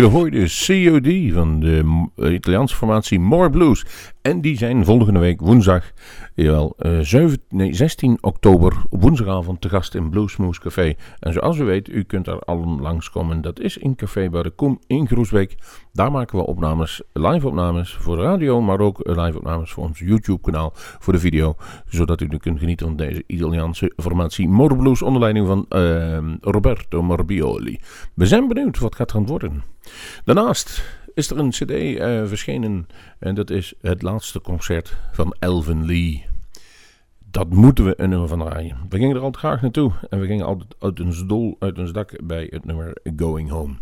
Jullie 0.00 0.18
hoorden 0.18 0.48
COD 0.48 1.32
van 1.34 1.60
de 1.60 2.06
eh, 2.16 2.32
Italiaanse 2.32 2.76
formatie 2.76 3.20
More 3.20 3.50
Blues. 3.50 3.84
En 4.22 4.40
die 4.40 4.56
zijn 4.56 4.84
volgende 4.84 5.18
week 5.18 5.40
woensdag, 5.40 5.92
jawel, 6.42 6.74
eh, 6.78 6.98
7, 7.00 7.42
nee, 7.48 7.74
16 7.74 8.18
oktober 8.20 8.82
woensdagavond 8.90 9.60
te 9.60 9.68
gast 9.68 9.94
in 9.94 10.10
Bluesmoose 10.10 10.60
Café. 10.60 10.94
En 11.18 11.32
zoals 11.32 11.58
u 11.58 11.64
weet, 11.64 11.88
u 11.88 12.02
kunt 12.02 12.24
daar 12.24 12.38
allen 12.38 12.80
langskomen. 12.80 13.40
Dat 13.40 13.60
is 13.60 13.76
in 13.76 13.94
Café 13.94 14.30
bij 14.30 14.42
de 14.42 14.50
Kom 14.50 14.80
in 14.86 15.06
Groesbeek. 15.06 15.56
Daar 15.92 16.10
maken 16.10 16.38
we 16.38 16.46
opnames, 16.46 17.02
live 17.12 17.46
opnames 17.46 17.94
voor 17.94 18.16
de 18.16 18.22
radio, 18.22 18.60
maar 18.60 18.80
ook 18.80 19.00
live 19.02 19.38
opnames 19.38 19.72
voor 19.72 19.84
ons 19.84 19.98
YouTube 19.98 20.40
kanaal 20.40 20.70
voor 20.74 21.12
de 21.12 21.18
video. 21.18 21.56
Zodat 21.86 22.20
u 22.20 22.26
nu 22.26 22.36
kunt 22.36 22.58
genieten 22.58 22.86
van 22.86 22.96
deze 22.96 23.24
Italiaanse 23.26 23.92
formatie 23.96 24.48
More 24.48 24.76
Blues 24.76 25.02
onder 25.02 25.20
leiding 25.20 25.46
van 25.46 25.66
eh, 25.68 26.18
Roberto 26.40 27.02
Morbioli. 27.02 27.78
We 28.14 28.26
zijn 28.26 28.48
benieuwd 28.48 28.78
wat 28.78 28.94
gaat 28.94 29.14
aan 29.14 29.20
het 29.20 29.30
worden. 29.30 29.62
Daarnaast 30.24 30.98
is 31.14 31.30
er 31.30 31.38
een 31.38 31.50
cd 31.50 31.70
eh, 31.70 32.26
verschenen 32.26 32.86
en 33.18 33.34
dat 33.34 33.50
is 33.50 33.74
het 33.80 34.02
laatste 34.02 34.40
concert 34.40 34.96
van 35.12 35.34
Elvin 35.38 35.86
Lee. 35.86 36.29
Dat 37.30 37.50
moeten 37.50 37.84
we 37.84 37.94
een 37.96 38.08
nummer 38.08 38.28
van 38.28 38.38
draaien. 38.38 38.76
We 38.88 38.98
gingen 38.98 39.16
er 39.16 39.22
altijd 39.22 39.44
graag 39.44 39.62
naartoe 39.62 39.92
en 40.10 40.20
we 40.20 40.26
gingen 40.26 40.46
altijd 40.46 40.74
uit 40.78 41.00
ons 41.00 41.26
dol, 41.26 41.56
uit 41.58 41.78
ons 41.78 41.92
dak 41.92 42.26
bij 42.26 42.46
het 42.50 42.64
nummer 42.64 42.96
Going 43.16 43.50
Home. 43.50 43.74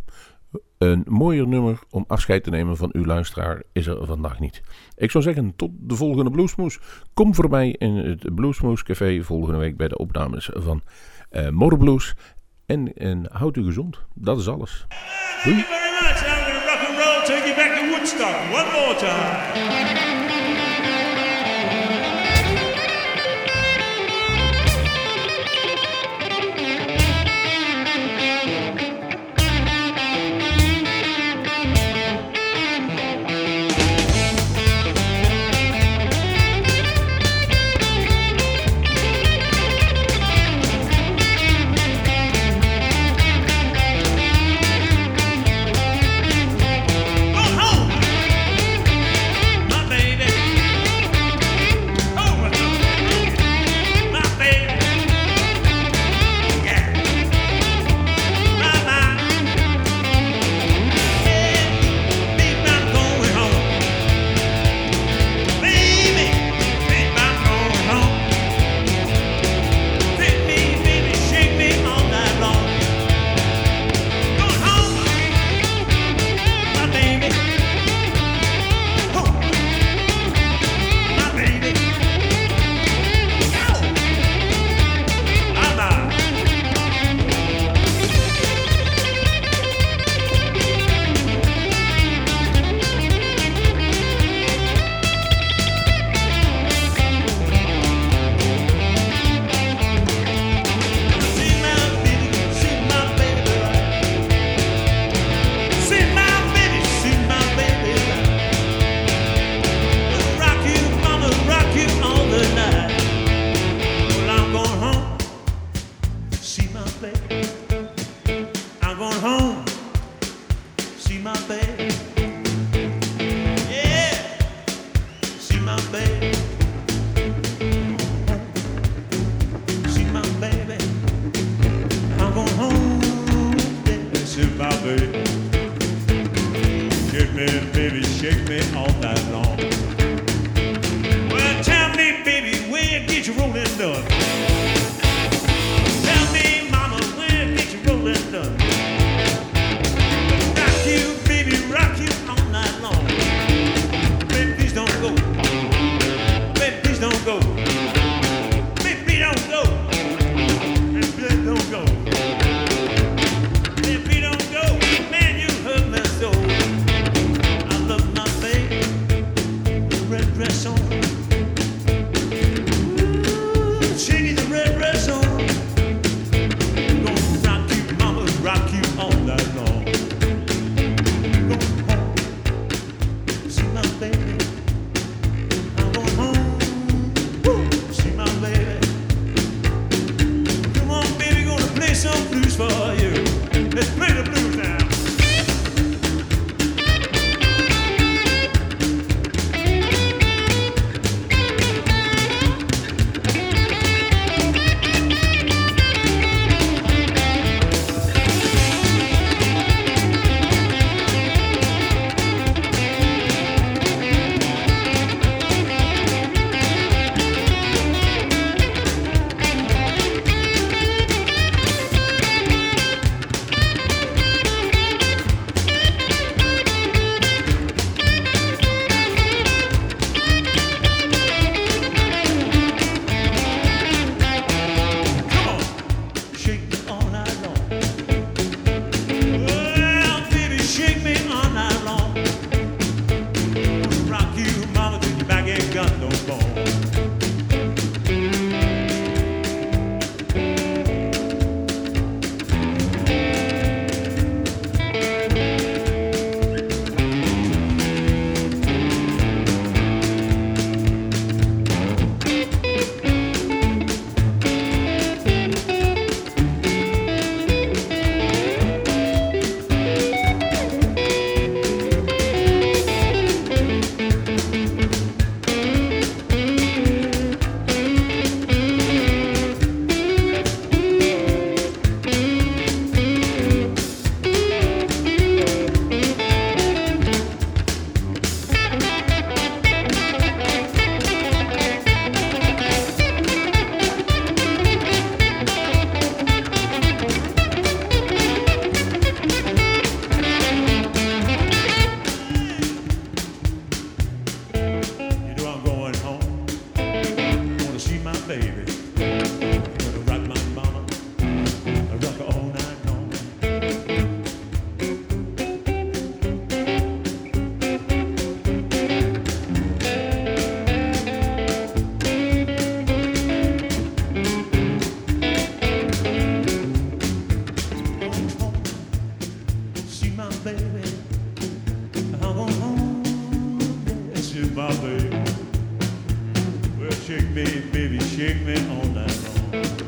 Een 0.79 1.05
mooier 1.09 1.49
nummer 1.49 1.79
om 1.91 2.05
afscheid 2.07 2.45
te 2.45 2.51
nemen 2.51 2.77
van 2.77 2.91
uw 2.93 3.05
luisteraar 3.05 3.63
is 3.73 3.87
er 3.87 4.07
vandaag 4.07 4.41
niet. 4.41 4.63
Ik 4.97 5.11
zou 5.11 5.25
zeggen, 5.25 5.57
tot 5.57 5.71
de 5.75 5.95
volgende 5.95 6.31
Bluesmoes. 6.31 6.79
Kom 7.15 7.35
voorbij 7.35 7.71
in 7.71 7.95
het 7.95 8.35
Bluesmoes 8.35 8.83
Café 8.83 9.23
volgende 9.23 9.59
week 9.59 9.77
bij 9.77 9.89
de 9.89 9.99
opnames 9.99 10.51
van 10.53 10.83
More 11.51 11.77
Blues. 11.77 12.15
En, 12.67 12.95
en 12.95 13.27
houd 13.33 13.57
u 13.57 13.65
gezond. 13.65 14.05
Dat 14.15 14.39
is 14.39 14.49
alles. 14.49 14.87
Thank 15.43 15.57
you 15.57 15.63
very 15.63 15.91
much. 16.03 16.27
I'm 16.27 17.25
take 17.27 17.47
you 17.47 17.57
back 17.57 17.79
to 17.79 17.91
Woodstock 17.91 18.37
one 18.53 18.73
more 18.73 18.95
time. 18.95 19.98
Oh, 336.81 336.91
shake 337.07 337.31
me, 337.31 337.45
baby, 337.73 337.99
shake 338.01 338.43
me 338.45 338.55
all 338.69 338.85
night 338.87 339.17
long. 339.53 339.88